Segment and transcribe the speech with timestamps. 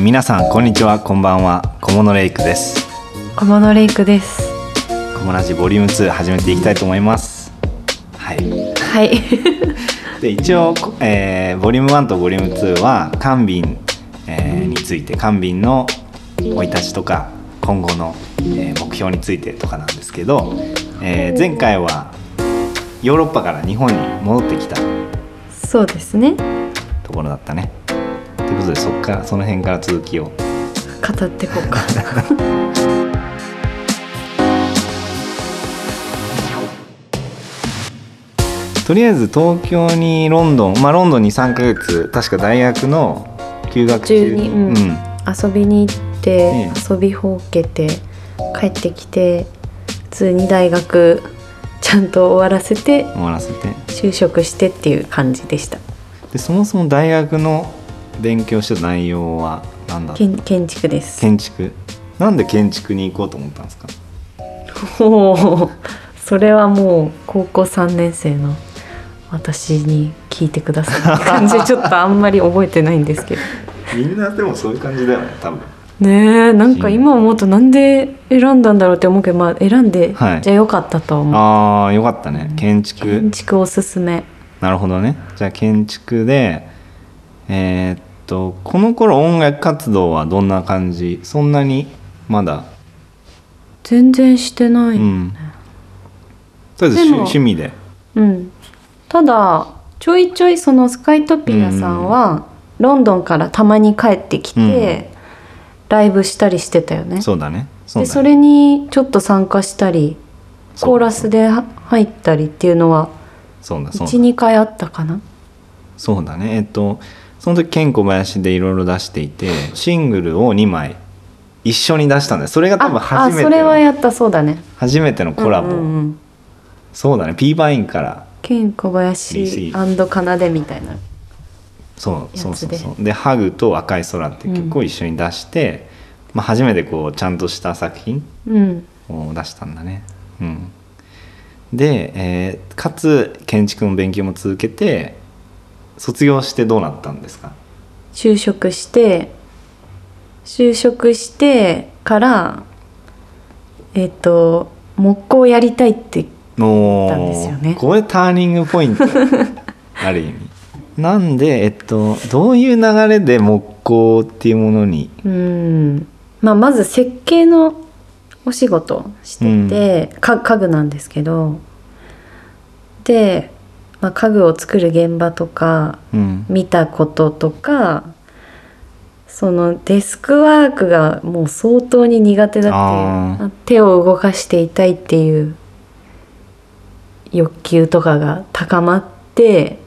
[0.00, 0.98] ー皆さんこんにちは。
[0.98, 1.76] こんばんは。
[1.82, 2.88] 小物レイクです。
[3.36, 4.50] 小物レイクです。
[5.14, 7.52] 小物ラジボリューム2始めていきたいと思います。
[8.16, 8.38] はい。
[8.74, 9.10] はい。
[10.20, 13.76] で一応、こえーボリューム1とボリューム2は官民、
[14.26, 15.86] えーについて官民の
[16.38, 17.28] 生い立ちとか
[17.60, 20.54] 今後の、えー目標についてとかなんですけど、
[21.02, 22.06] えー前回は
[23.02, 24.76] ヨーロッパから日本に戻ってきた
[25.52, 26.34] そうですね。
[27.02, 27.79] ところだったね
[28.60, 30.24] ことでそっからその辺から続きを。
[30.24, 31.80] 語ってこうか。
[38.86, 43.24] とりあえず東京にロンドンまあロンドンに3ヶ月確か大学の
[43.72, 44.34] 休学中。
[44.34, 44.98] にうん。
[45.26, 47.86] 遊びに行って、え遊びほうけて
[48.58, 49.46] 帰ってきて
[49.86, 51.22] 普通に大学
[51.80, 53.68] ちゃんと終わらせて終わらせて。
[53.88, 55.78] 就職してっていう感じでした。
[56.32, 57.72] でそもそも大学の
[58.20, 61.20] 勉強してた内容は何だ建建築です。
[61.20, 61.72] 建築？
[62.18, 63.88] なんで建築に行こうと思ったんですか？
[65.04, 65.70] おお
[66.24, 68.54] それはもう高校3年生の
[69.30, 73.40] 私に聞いてくださいって感じでちょっとあんまり覚えてないんですけど。
[73.96, 75.60] みんなでもそういう感じだよね多分。
[76.00, 80.40] ねえなんか今思うとなんで選んだんだろうって思うけどまあ選んで、はい。
[80.40, 81.34] じゃあよかったと思う。
[81.34, 82.52] ああよかったね。
[82.56, 83.06] 建築。
[83.06, 84.22] 建築おすすめ。
[84.60, 85.16] なるほどね。
[85.36, 86.66] じゃあ建築で
[87.48, 91.18] えーっとこの頃音楽活動はどんな感じ？
[91.24, 91.88] そんなに
[92.28, 92.64] まだ？
[93.82, 95.32] 全然してない、うん。
[96.76, 97.72] とりあえず趣味で。
[98.14, 98.52] うん、
[99.08, 102.46] ただちょいちょいそのスカイトピアさんは、
[102.78, 105.10] ロンドンからたまに帰ってきて、
[105.88, 107.20] ライブしたりしてたよね。
[107.20, 107.66] そうだね。
[107.86, 110.16] そでそれにちょっと参加したり
[110.80, 113.08] コーラスでは入ったりっていうのは
[113.60, 114.12] そうだそうだ。
[114.12, 115.20] 12回あったかな？
[115.96, 116.54] そうだね。
[116.54, 117.00] えっと
[117.40, 120.94] その時ケン小林でいろいろ出していてシングルを2枚
[121.64, 122.48] 一緒に出したんだよ。
[122.48, 124.62] それが多分ああ初めそれはやったそうだね。
[124.76, 126.18] 初めてのコラボ、うんうんうん。
[126.92, 127.34] そうだね。
[127.34, 128.26] P バインから。
[128.42, 129.72] ケン小林
[130.08, 130.96] かなでみたいな
[131.96, 133.04] そうそうそうそう。
[133.04, 135.88] で「ハグと赤い空」っていう曲を一緒に出して、
[136.32, 138.84] まあ、初めてこうちゃんとした作品うん。
[139.10, 140.02] を出したんだね。
[140.40, 140.68] うん。
[141.72, 145.19] で、えーかつ建築の勉強も続けて
[146.00, 147.52] 卒業してどうなったんですか？
[148.14, 149.30] 就職して
[150.46, 152.62] 就職してから
[153.92, 156.24] えっ、と木工やりたいって
[156.58, 157.74] おたんですよね。
[157.78, 159.04] これターニングポイント
[160.02, 160.34] ある意味。
[160.96, 165.10] なんでえっとどういう流れで木工っていうものに？
[165.24, 166.06] うん。
[166.40, 167.74] まあまず設計の
[168.46, 171.58] お仕事をしてて、か家具なんですけど。
[173.04, 173.50] で、
[174.00, 176.46] まあ、家具を作る現場とかうん。
[176.48, 178.04] 見たこととか
[179.26, 185.56] そのデスクワークがもう相当に苦手だっていう手を動かしていたいっていう
[187.32, 189.78] 欲求とかが高まって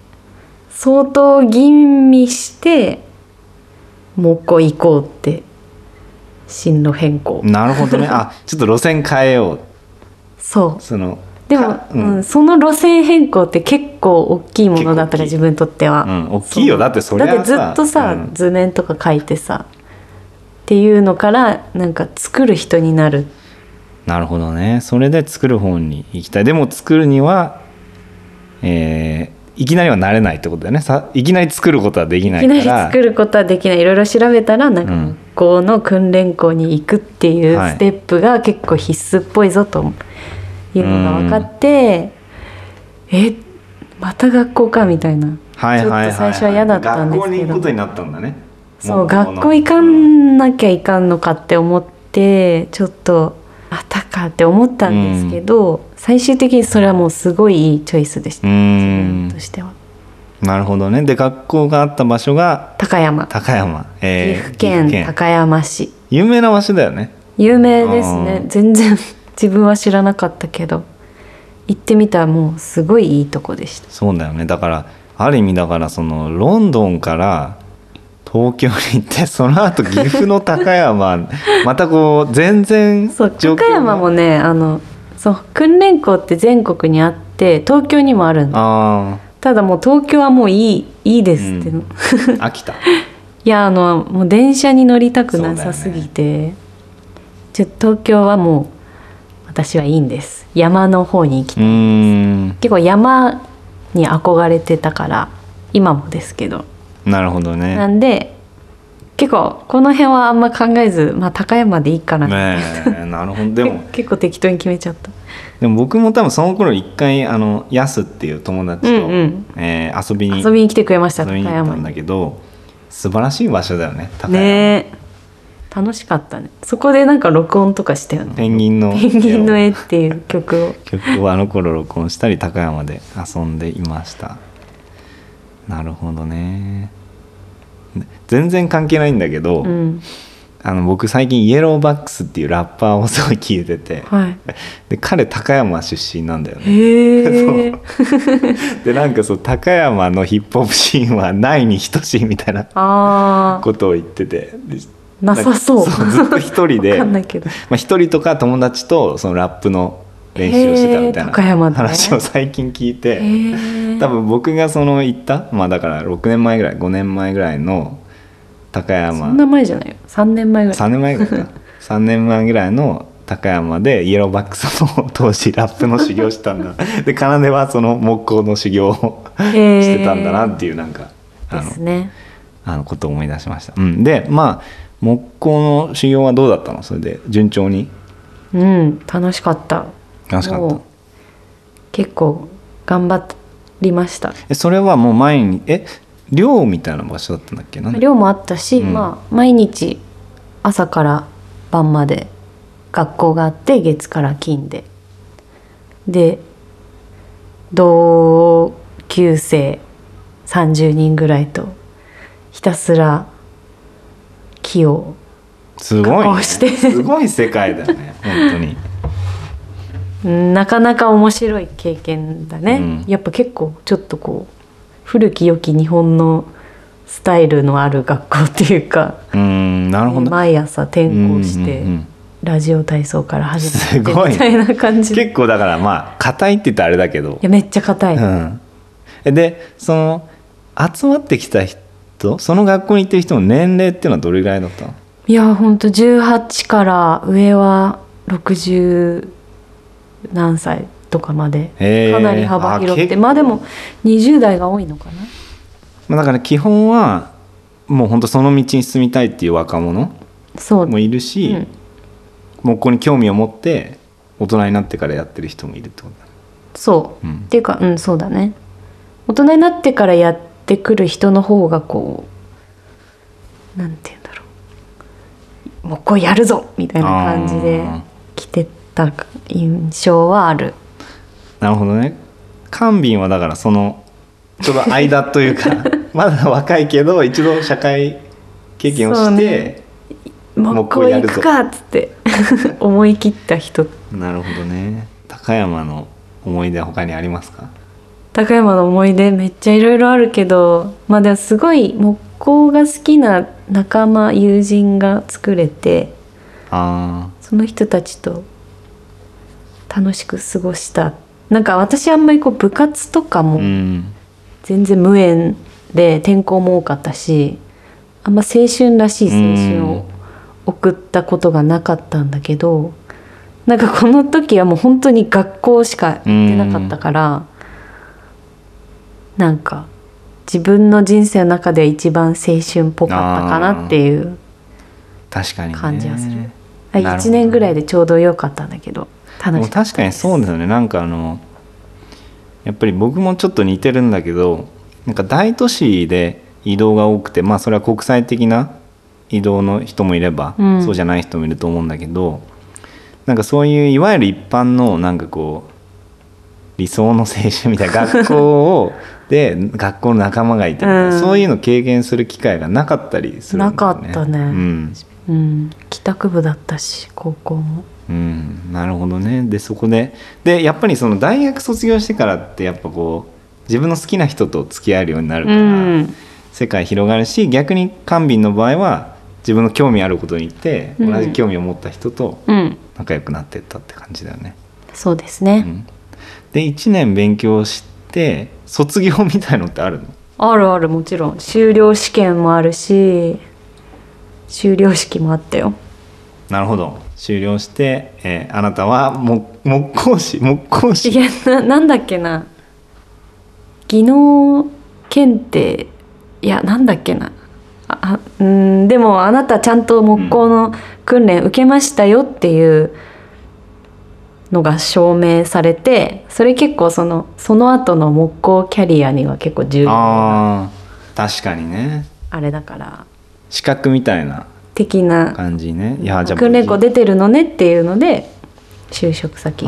[0.71, 3.03] 相当吟味して
[4.15, 5.43] 木工行こうって
[6.47, 7.41] 進路変更。
[7.43, 8.07] なるほどね。
[8.09, 9.59] あちょっと路線変えよう。
[10.39, 10.81] そう。
[10.81, 11.19] その
[11.53, 16.77] でもか、ううんんその路線変更って結構大きいものだったから自分にとっては、うん大きいよ。
[16.77, 17.33] だってそりゃさ。
[17.35, 18.29] だってずっとさ、うん。
[18.33, 23.25] 図面とか書いてさっていうのからなんか作る人になる。
[24.05, 24.79] なるほどね。
[24.81, 26.43] それで作る方に行きたい。
[26.43, 27.61] でも作るには
[28.61, 30.81] えーいきなりはなれないってことだよね。
[30.81, 33.79] さいきなり作ることはできないかいきなりら作ることはできない。
[33.81, 34.85] いろいろ調べたらなん。
[34.87, 37.71] かうん学校の訓練校に行くっていうはい。
[37.73, 39.91] ステップが結構必須っぽいぞと
[40.75, 42.11] いうのが分かって、
[43.11, 43.35] え
[43.99, 45.37] また学校かみたいな。
[45.55, 47.31] はいはいはい、はい、ちょっと最初は嫌だったんですけど。
[47.31, 48.35] 学校に行くことになったんだね。
[48.79, 53.37] そう学校行かなきゃいかんのかって思ってちょっと
[53.69, 59.27] またかって思ったんですけど、最終的にそれはもうすごいいいチョイスでした、うん。
[59.29, 59.71] 分としては。
[60.41, 61.03] なるほどね。
[61.03, 63.25] で学校があった場所が高山。
[63.27, 65.93] 高山、えー岐阜県高山市。
[66.09, 67.11] 有名な場所だよね。
[67.37, 68.97] 有名ですあねー全然
[69.33, 70.83] 自分は知らなかったけど
[71.67, 73.89] 行ってみたらもうすごいいいとこでした。
[73.89, 74.45] そうだよね。
[74.45, 74.85] だから
[75.17, 77.57] ある意味だからそのロンドンから
[78.29, 81.29] 東京に行って その後岐阜の高山
[81.65, 83.29] またこう全然高
[83.63, 84.81] 山もねあの
[85.17, 91.81] そう訓練校って全国にあって東京にもあるんだあただもう東京はもういいいいですって、うい
[92.39, 92.73] あ 飽きた。
[93.43, 96.53] やあのもう電車に乗りたくなさすぎて、
[97.51, 98.65] ちょ東京はもう
[99.53, 100.47] 私はいいんです。
[100.55, 102.57] 山の方に行きうーん。
[102.59, 103.43] 結構山
[103.93, 105.29] に憧れてたから
[105.73, 106.65] 今もですけど。
[107.05, 107.75] なるほどね。
[107.75, 108.35] なんで
[109.15, 113.51] 結構この辺はあんま考えず、まあ、高山でいいかな、ねえなるほど。
[113.53, 115.11] でも結構適当に決めちゃった。
[115.61, 119.45] でも僕も多分その頃一回あのヤスっていう友達と、うんうん。
[119.55, 122.41] えー遊びに遊びに来てくれました高遊びに行ったんだけど
[122.89, 125.02] 素晴らしい場所だよね高山、ねえ
[125.75, 126.49] 楽しかったね。
[126.63, 128.33] そこでなんか録音とかしたよね。
[128.35, 130.75] ペンギンのペンギンの絵っていう曲を。
[130.85, 134.37] 曲をあの頃録音したり高山で遊んでいました。
[135.67, 136.91] なるほどね。
[138.27, 140.01] 全然関係ないんだけど、うん。
[140.65, 144.37] あの僕最近イエローバックスっていうラッパーをすごい聞いててはい。
[144.87, 147.73] で彼高山出身なんだよね。
[148.85, 154.77] でなんかそう高山のヒップホップシーンはないに等しいみたいなことを言っててで
[155.23, 155.89] なさそう。
[155.89, 157.19] ずっと一人でま
[157.71, 160.03] あ、一人とか友達とそのラップの
[160.35, 167.99] 練習をしてたみたいな話を最近聞いへてえ多分僕がその行ったまあだから6年前ぐらい5年前ぐらいの
[168.73, 169.27] 高山。
[169.29, 169.95] そんな前じゃないよ。
[170.07, 170.79] 3年前ぐらい。
[170.79, 171.49] 3年前ぐらいか
[171.79, 176.73] 3 年前ぐらいの高山でイエローバックスの当時ラップの修行してたんだ。
[177.05, 181.07] で奏はその木工の修行をしてたんだなっていうなんか
[181.49, 182.11] あのですね。
[182.65, 186.81] あのことを思い出しました、うん、でまあ木工の修行はどうだったの？
[186.81, 187.89] それで順調に？
[188.53, 189.85] うん楽しかった。
[190.29, 190.77] 楽しかった。
[191.91, 192.47] 結構
[192.85, 193.27] 頑張
[193.81, 194.33] りました。
[194.47, 195.85] えそれはもう前にえ
[196.31, 197.81] 寮みたいな場所だったんだっけ？
[197.99, 198.93] 寮もあったし、うん。
[198.93, 199.99] まあ毎日
[200.63, 201.27] 朝から
[201.69, 202.27] 晩まで
[202.93, 204.85] 学校があって月から金で。
[206.07, 206.39] で
[207.73, 208.73] 同
[209.07, 209.79] 級生
[210.45, 211.73] 30人ぐらいと
[212.51, 213.27] ひたすら
[214.63, 215.13] 木を
[215.77, 218.77] すごい、ね、すごい世界だよね 本当に。
[220.25, 223.03] うんなかなか面白い経験だね、うん。
[223.07, 224.53] やっぱ結構ちょっとこう
[225.03, 226.45] 古き良き日本の
[227.05, 230.31] スタイルのある学校っていうかうーんなるほど。
[230.31, 232.07] 毎朝転校して、うんうんうん
[232.43, 235.15] ラジオ体操から始すまごいってみたいな感じ。
[235.15, 238.59] 結構だからまあ硬いって言ったらあれだけど、やめっちゃ硬い、うん、
[239.23, 240.27] えでその
[240.93, 241.79] 集まってきた人
[242.39, 244.93] その学校に行ってる人の年齢っていうのはどれぐらいだったの？
[245.27, 249.29] いやほんと18から上は60
[250.33, 251.71] 何歳とかまで。
[252.11, 253.15] かなり幅広くて。
[253.15, 253.63] まあでも
[254.05, 255.11] 20代が多いのかな。
[256.07, 257.31] まあだから基本は
[257.87, 260.11] もう本当その道に進みたいっていう若者
[260.57, 260.87] そう。
[260.87, 261.67] もいるし、うん。
[262.63, 263.97] もうここに興味を持って
[264.39, 266.25] 大人になってからやってる人もいるってことだ。
[266.25, 266.31] ね
[266.75, 267.35] そう、うん。
[267.37, 268.53] っていうかうんそうだね。
[269.27, 272.23] 大人になってからやってくる人の方がこ
[273.77, 274.43] うなんて言うんだろ
[275.83, 275.87] う。
[275.87, 278.01] もうこうやるぞみたいな感じであ
[278.35, 279.11] 来てた
[279.49, 280.73] 印象はある。
[281.59, 282.15] なるほどね。
[282.71, 284.03] カンビンはだからその
[284.61, 285.69] ちょうど間というか
[286.13, 288.19] まだ若いけど一度社会
[288.77, 289.83] 経験をして、ね。
[290.55, 292.11] もうこうやるかっつって
[292.79, 293.85] 思い切った人。
[294.11, 295.07] なるほどね。
[295.27, 296.07] 高山の
[296.45, 297.69] 思い出は他にありますか？
[298.33, 306.13] 高山の思い出めっちゃいろいろあるけどまあでもすごい木工が好きな仲間友人が作れて
[306.71, 308.43] あその人たちと
[309.95, 311.13] 楽しく過ごした。
[311.49, 314.11] なんか私あんまりこう部活とかもん。
[314.63, 315.55] 全然無縁
[315.93, 317.59] で転校も多かったし
[318.23, 320.05] あんま青春らしい青春を
[320.65, 322.93] 送ったことがなかったんだけど
[323.65, 327.45] なんかこの時はもう本当に学校しか行ってなかったから
[329.37, 329.85] なんか
[330.45, 334.37] 自分の人生の中では一番青春っぽかったかなっていう
[335.29, 335.79] 確かにね。
[335.79, 336.35] 感じはする。
[336.35, 336.49] なる
[336.93, 339.07] ほど1年ぐらいでちょうどよかったんだけど
[339.43, 340.67] 楽しかった確かにそうですよね。
[340.67, 341.39] なんかあの
[342.63, 344.67] やっぱり僕もちょっと似てるんだけど
[345.05, 348.75] なんか大都市で移動が多くてまあそれは国際的な
[349.29, 350.83] 移動の人もいれば、うん。
[350.83, 352.41] そうじゃない人もいると思うんだけど
[353.25, 355.73] なんかそういういわゆる一般のなんかこう
[356.77, 358.93] 理想の青春みたいな学校を
[359.29, 361.19] で学校の仲間がいてうん。
[361.19, 363.65] そういうのを経験する機会がなかったりするね。
[363.65, 364.39] なかったね。
[364.39, 364.93] うん。
[365.29, 365.69] うん。
[365.89, 367.83] 帰宅部だったし高校も。
[368.09, 369.43] うん、なるほどね。
[369.43, 370.13] でそこで
[370.43, 375.61] でやっぱりその大学卒業してからってやっぱこう自分の好きな人と付き合えるようになるから、う
[375.99, 376.15] ん。
[376.51, 381.13] 世界広がるし逆に官民の場合は自分の興味あることに行ってうん。
[381.13, 382.77] 同じ興味を持った人とうん。
[382.97, 384.55] 仲良くなっていったって感じだよね。
[384.93, 385.87] そうですね、うん、
[386.51, 387.92] で1年勉強して
[388.65, 390.05] 卒業みたいのってあるの？
[390.37, 391.39] あるあるもちろん。
[391.39, 393.37] 修了試験もあるし
[394.47, 395.73] 修了式もあったよ。
[396.49, 396.99] なるほど。
[397.15, 402.45] 修了して、えーあなたは木木工士木工い士やななんだっけな。
[403.87, 404.67] 技能
[405.09, 405.87] 検定
[406.41, 407.31] いやなんだっけな。
[407.87, 410.73] あうんでもあなたちゃんと木工の
[411.05, 412.93] 訓練受けましたよっていう
[414.53, 420.69] のが証明されてそれ結構そのその後の木工キャリアには結構重要な
[421.15, 422.05] 確かにね。
[422.29, 423.05] あれだから。
[423.49, 424.47] 資格みたいな。
[424.73, 425.33] 的な。
[425.33, 425.97] 感じね。
[426.01, 428.29] いやじゃあ訓練校出てるのねっていうので
[428.91, 429.65] 就職先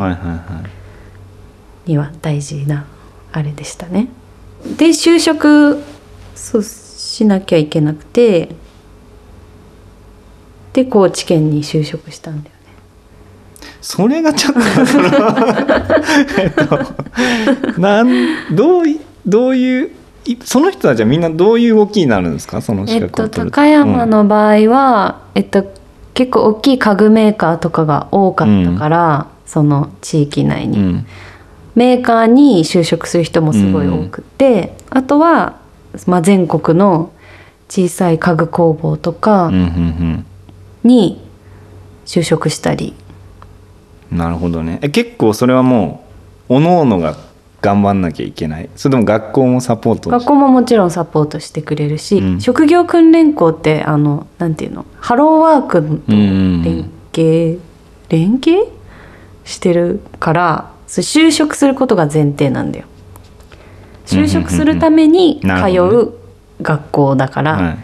[1.86, 2.86] には大事な
[3.32, 4.08] あれでしたね。
[4.78, 5.82] で就職
[6.34, 8.54] そうしなきゃいけなくて
[10.72, 12.55] で高知県に就職したんだよね。
[13.88, 15.04] それがちょっとその
[16.38, 16.50] えっ
[17.74, 19.90] となんどういどういう
[20.24, 22.60] いその人たちはみんなどういう動きになるんですか？
[22.60, 25.72] その資えっと格を取る高山の場合は、えっと
[26.14, 30.84] 結構大きい家具メーカーとかが多かったから、その地域内に、うん。
[30.84, 31.06] うん
[31.76, 35.60] メーカーに就職する人もすごい多くて、あとは、
[36.06, 37.12] まあ、全国の
[37.68, 40.26] 小さい家具工房とかうんうん
[40.84, 41.20] に
[42.06, 43.05] 就職したり、うん
[44.10, 44.78] なるほどね。
[44.82, 46.04] え結構それはも
[46.48, 47.16] うおのおのが
[47.60, 48.68] 頑張んなきゃいけない？
[48.76, 50.10] それとも学校もサポート？
[50.10, 52.40] 学校ももちろんサポートしてくれるし、うん。
[52.40, 54.84] 職業訓練校ってあのなんていうの？
[55.00, 57.60] ハローワークと連携、
[58.08, 58.68] 連携
[59.44, 62.86] してるから就職することが前提なんだよ。
[64.06, 65.48] 就職するために通
[65.80, 66.14] う
[66.62, 67.78] 学校だから、はい。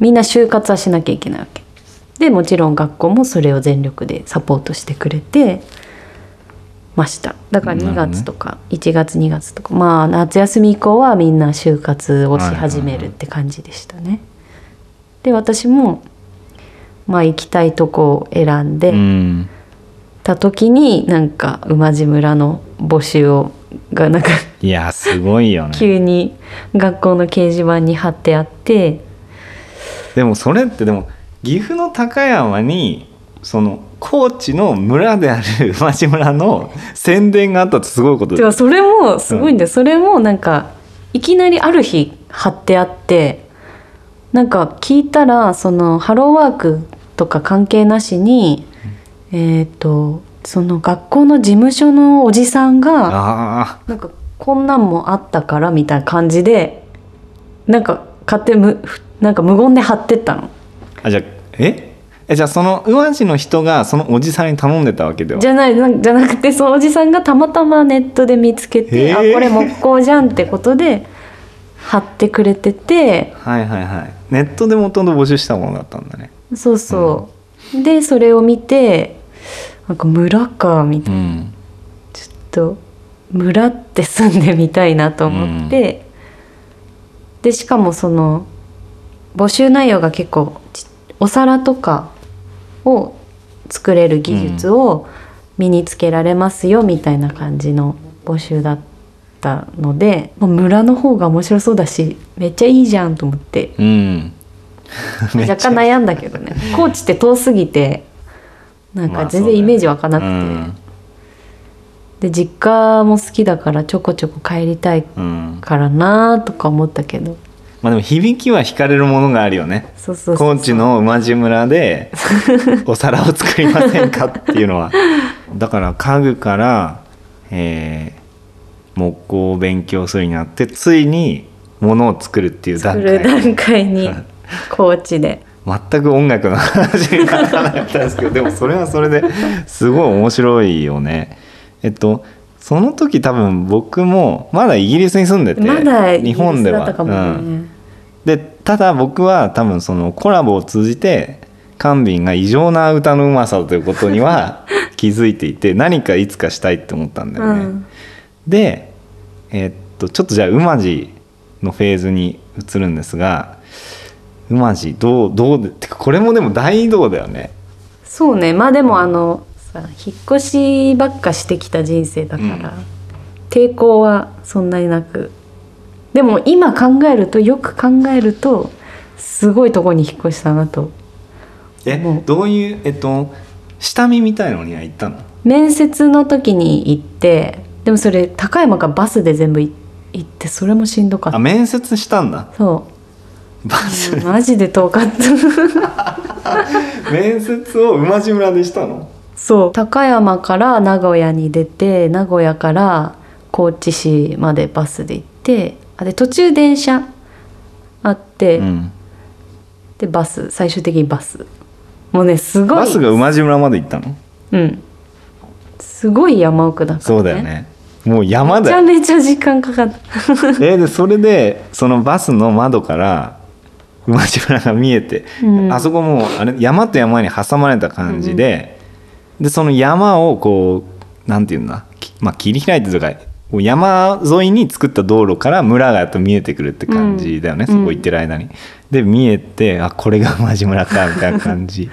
[0.00, 1.53] みんな就活はしなきゃいけないわけ。
[2.18, 5.60] でもちろん学校もそれを全力でサポートしてくれて
[6.96, 7.34] ました。
[7.50, 8.12] だから2なるほどね。
[8.12, 14.20] 月とか1月2月とかまあ夏休み以降はみんな就活をし始めるって感じでしたね。
[15.22, 16.02] で私も
[17.06, 19.48] まあ行きたいとこを選んで、うん。
[20.22, 23.52] た時になんか馬路村の募集を
[23.92, 24.28] がなんか
[24.62, 25.74] いやすごいよね。
[25.76, 26.34] 急に
[26.74, 29.00] 学校の掲示板に貼ってあって。
[30.14, 31.08] でもそれってでも
[31.44, 33.06] 岐阜の高山に
[33.42, 40.66] その高知の村である 馬路村の宣伝があったってすごいことでもそれもすごいんだよ、それもなんか
[41.12, 43.44] いきなりある日貼ってあって
[44.32, 46.80] なんか聞いたらそのハローワーク
[47.16, 48.66] とか関係なしに、
[49.30, 56.84] えっ、とその学校の事務所のおじさんがあなんかこんなんもあったからみたいな感じで
[57.66, 58.82] なんか勝手にむ
[59.20, 60.48] なんか無言で貼ってったの。
[61.04, 61.22] ーあじゃあ
[61.58, 61.94] え？
[62.26, 65.40] えじゃあその宇和寺の人がそのおじさんに頼んでたわけでは？
[65.40, 71.06] じゃないなんじゃなくてそのおじさんがたまたまネットで見つけてあこれ木工じゃんってことで
[71.76, 74.12] 貼ってくれててはいはいはい。
[74.30, 76.30] ネットでもともと募集したものだったんだね。
[76.56, 77.28] そうそ
[77.74, 79.16] う、でそれを見て
[79.86, 81.54] なんか村かみたいな、うん。
[82.14, 82.78] ちょっと
[83.32, 86.06] 村って住んでみたいなと思って、
[87.42, 88.46] でしかもその
[89.36, 90.86] 募集内容が結構ち
[91.24, 92.10] お皿とか
[92.84, 93.16] を
[93.70, 95.08] 作れる技術を
[95.56, 98.78] 身につけられますよみたいな感じの募集だっ
[99.40, 103.74] たのでもう村の方が面白そうだしめっちゃいいじゃんと思って。
[103.78, 104.32] うん。
[105.34, 106.54] 若干悩んだけどね。
[106.76, 108.04] 高知って遠すぎて
[108.92, 110.74] なんまあか全然イメージ湧かなくて、うん
[112.20, 117.36] で実家も好きだからちょこちょこ帰りたいうんからなとか思ったけど
[117.84, 119.92] まあでも響きは惹かれるものがあるよね。
[119.96, 122.10] そうそう高知の馬路村で
[122.86, 124.90] お皿を作りませんかっていうのは。
[125.54, 127.00] だから家具から、
[127.50, 128.24] えー
[128.96, 131.46] 木工を勉強するようになってついに
[131.80, 133.22] ものを作るっていう段階。
[133.22, 134.08] 段階に
[134.70, 135.42] 高知で。
[135.66, 139.24] 全く音楽の話にならなかったんですけどでもそれはそれで
[139.66, 141.38] すごい面白いよね。
[141.82, 142.24] えっと
[142.60, 145.74] その時多分僕もまだイギリスに住んでてま
[146.18, 147.62] 日本ではスだったかもね、うん。
[147.62, 147.68] で
[148.64, 151.40] ただ僕は多分そのコラボを通じて
[151.78, 154.66] カンビンが異常な歌のうまさということには
[154.96, 157.60] 気づいていて何かいつかしたいって思ったんだよね。
[157.60, 157.86] うん
[158.46, 158.92] で、
[159.50, 161.08] えーっとちょっとじゃあ馬路
[161.62, 163.56] のフェーズに移るんですが
[164.50, 167.50] 馬路どうどうでてかこれもでも大移動だよね。
[168.04, 172.94] そうねまあでもあのさ引っ越しばっかしてきた人生だから、うん
[173.50, 175.30] 抵抗はそんなになく
[176.14, 178.70] でも今考えるとよく考えると
[179.18, 180.90] すごいとこに引っ越したなと。
[181.84, 183.34] えどういうえっと
[183.78, 185.18] 下見みたいのには行ったの？
[185.44, 189.70] 面接の時に行ってでもそれ高山からバスで全部い
[190.14, 191.36] 行ってそれもしんどかった。
[191.36, 192.48] あ面接したんだ。
[192.56, 192.86] そ
[193.64, 194.16] バス。
[194.16, 196.18] うマジで遠かった。
[197.12, 199.08] 面接を馬路村でしたの？
[199.36, 199.72] そう。
[199.72, 203.16] 高山から名古屋に出て名古屋から
[203.50, 207.02] 高知市までバスで行ってあで途中電車
[208.02, 208.92] あって、うん。
[209.98, 211.46] でバス最終的にバス。
[212.12, 212.76] もうねすごい。
[212.76, 214.16] バスが馬路村まで行ったの？
[214.52, 214.82] うん。
[215.78, 217.66] すごい山奥だから、ね、そうだよね。
[218.04, 219.96] もう山めちゃだよめちゃ時間かかった。
[220.60, 223.38] えーでそれでそのバスの窓から
[224.06, 225.72] 馬路村が見えて、うん。
[225.72, 228.78] あそこもうあれ山と山に挟まれた感じで、
[229.40, 230.84] でその山をこ
[231.26, 233.12] うなんていうんだ、きまあ、切り開いてとか
[233.60, 237.76] 山沿いに作った道路から村がやっと見えてくるって感じだよね、うん。
[237.80, 238.48] そこ行ってる間に。
[238.90, 241.90] で見えてあこれが馬路村かみたいな感じ。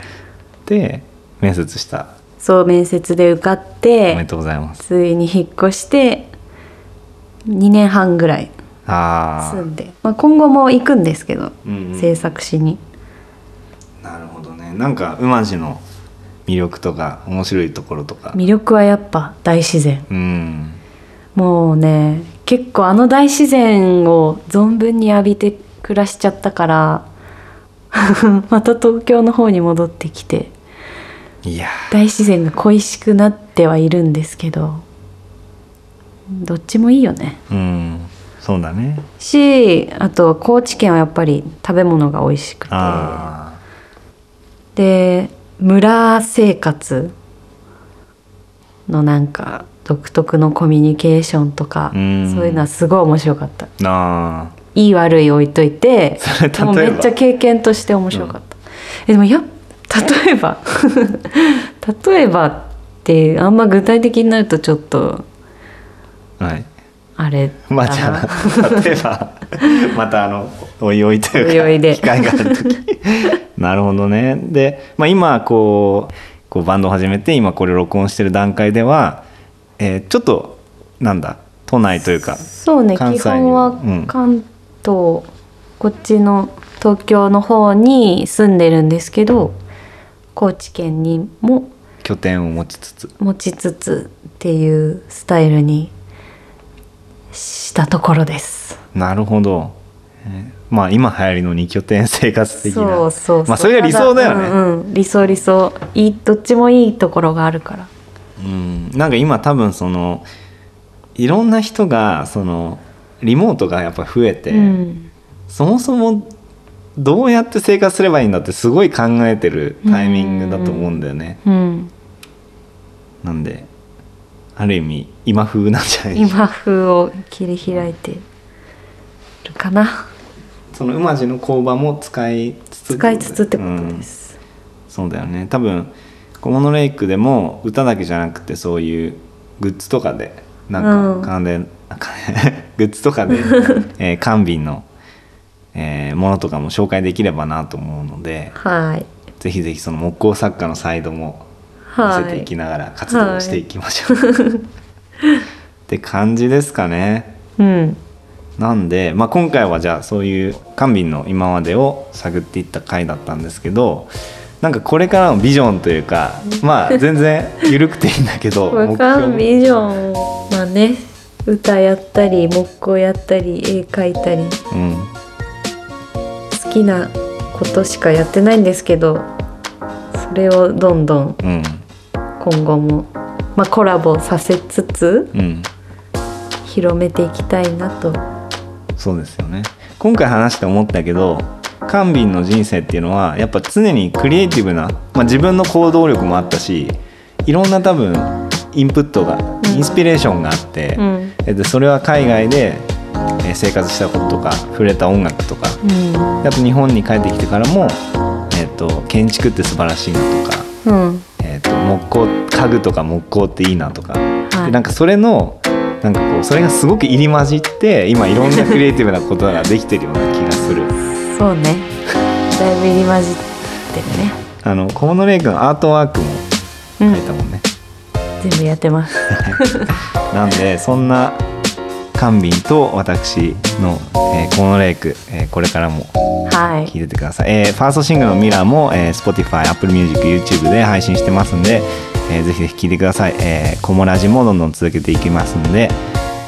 [0.65, 1.03] で
[1.41, 2.07] 面接した。
[2.39, 4.83] そう面接で受かっおめてでとうございます。
[4.83, 6.27] ついに引っ越して
[7.47, 8.51] 2年半ぐらい
[8.85, 11.99] あ住んで、まあ、今後も行くんですけど、うんうん。
[11.99, 12.77] 制作しに。
[14.03, 14.73] あなるほどね。
[14.73, 15.81] なんか馬路の
[16.45, 18.31] 魅力とか面白いところとか。
[18.35, 20.05] 魅力はやっぱ大自然。
[20.09, 20.73] うん
[21.35, 27.05] もうね結構あの大自然を存分に浴びて暮らしちゃったから
[28.49, 30.49] また東京の方に戻ってきて
[31.43, 34.75] いや大自然が恋しくなってはいるんですけど
[36.29, 37.37] どっちもいいよね。
[37.49, 37.99] ーうん
[38.39, 38.99] そうだね。
[39.19, 42.73] しあと高知県はやっぱり食べ物が美味しくて。
[42.73, 43.53] あ
[44.75, 47.11] で村生活
[48.89, 52.33] のなんか独特のコミュニケーションとかうん。
[52.33, 53.67] そういうのはすごい面白かった。
[53.83, 54.49] あ。
[54.73, 58.55] いい悪い置いといてそれもうめっちゃ経験として面白かった、
[59.05, 59.41] えでもやっ
[60.25, 60.59] 例えば
[62.05, 62.53] 例えばっ
[63.03, 65.25] てあんま具体的になるとちょっと
[66.39, 66.63] はい。
[67.17, 69.31] あれまあじゃあ例えば
[69.97, 71.95] またあのおいおいというかおいおいで。
[71.95, 72.77] 機会がある時。
[73.57, 74.39] なるほどね。
[74.41, 76.13] で、まあ、今こう
[76.49, 79.23] こうバンドを始めて今これ録音してる段階では、
[79.83, 80.59] えーちょっと
[80.99, 84.45] なんだ都内というかそうね基関西に本はうん関東、
[84.83, 85.23] こ
[85.87, 89.53] っちの東京の方に住んでるんですけど
[90.35, 91.69] 高知県にも
[92.03, 93.09] 拠点を持ちつつ。
[93.19, 95.91] 持ちつつっていうスタイルに
[97.31, 98.77] したところです。
[98.93, 99.71] なるほど、
[100.25, 102.81] えーまあ今流行りの二拠点生活的な。
[102.81, 103.45] そうそうそう。
[103.45, 104.47] まあそれが理想だよね。
[104.47, 104.93] たうんうん。
[104.93, 105.73] 理想理想。
[105.93, 107.87] いいどっちもいいところがあるから
[108.43, 110.23] うん、なんか今多分その
[111.15, 112.79] いろんな人がその
[113.21, 115.11] リモートがやっぱ増えて、うん。
[115.47, 116.27] そもそも
[116.97, 121.39] どうやって生活すればいいんだってすごい考えてるタイミングだと思うんだよね。
[121.45, 121.91] うん。
[123.23, 123.65] なんで
[124.55, 126.17] ある意味今風なんじゃない？
[126.17, 128.13] 今風を切り開いて
[129.43, 130.07] るかな？
[130.73, 133.97] その馬路の工場も使いつつ使いつつってことうん。
[133.97, 134.39] です、
[134.89, 135.47] そうだよね。
[135.49, 135.91] 多分
[136.41, 139.13] 小物レイクでも歌だけじゃなくてそういう
[139.59, 141.67] グッズとかでなんうんか関連、
[142.77, 143.37] グッズとかで、
[143.99, 144.83] えー、缶瓶の、
[145.73, 149.05] えーものとかも紹介できればなと思うのではい
[149.39, 151.45] ぜひぜひその木工作家のサイドも
[151.97, 154.17] 見はいせていきながら活動していきましょう。
[154.57, 154.59] っ
[155.87, 157.35] て感じですかね。
[157.57, 157.97] うん
[158.59, 164.07] なんで、まあ、今回はじゃあそういう官民の今までを探っていった回だったんですけど
[164.61, 170.13] なんかこれからのビジョンというかまあ全然緩くていいんだけど わかんビジョン
[170.51, 170.95] まあね
[171.45, 174.43] 歌やったり木工やったり絵描いたり。
[174.43, 174.95] うん、
[176.63, 177.09] 好きな
[177.53, 179.21] ことしかやってないんですけど
[180.29, 181.35] それをどんどん。
[182.39, 183.05] 今後も、
[183.55, 185.63] まあ、コラボさせつつうん。
[186.65, 188.13] 広めていきたいなと。
[188.95, 189.63] そうですよね。
[189.97, 191.39] 今回話して思ったけど
[191.87, 196.87] 官民の人生っていうのはやっぱ常にクリエイティブな、まあ、自分の行動力もあったし
[197.45, 198.13] いろんな多分
[198.73, 199.37] インプットが
[199.75, 201.33] インスピレーションがあって、うん。
[201.45, 202.77] えでそれは海外で
[203.43, 206.13] えー生活したこととか触れた音楽とかうん。
[206.43, 207.87] であと日本に帰ってきてからも、
[208.53, 211.23] えー、と建築って素晴らしいなとか、うん。
[211.43, 214.65] えー、と木工家具とか木工っていいなとか、はい。
[214.67, 215.59] でなんかそれの
[216.01, 220.30] なんかこうそれがすごく入り混じって今いろんなクリエイティブなことができてるような。
[221.41, 221.75] そうね。
[222.59, 223.33] だいぶ入り混じっ
[223.95, 224.31] てるね。
[224.61, 226.25] あの小物レイ君アートワークも
[226.99, 227.59] うん書いたもんね。
[228.43, 229.15] 全部やってます。
[230.35, 231.33] なんでそんな
[232.13, 233.99] カンビンと私の、
[234.35, 236.05] えー、小物レイク、えーこれからも
[236.51, 236.85] はい。
[236.85, 241.81] 聞いててください、えーファーストシングルの「ミラーも」えー Spotify、Apple Music、YouTube で配信してますんで、
[242.31, 245.89] えーぜひぜひ聴いてください、えー、コモラジもどんどん続けていきますんで、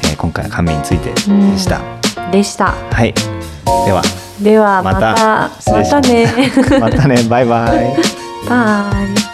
[0.04, 1.82] えー今回は神についてでした、
[2.32, 2.76] でした。
[2.92, 3.16] はい。
[3.88, 4.04] では
[4.44, 5.52] ではままた。
[5.72, 6.28] またね。
[6.80, 7.16] またね。
[7.30, 7.96] バイバイ。
[8.48, 8.92] バ
[9.30, 9.33] イ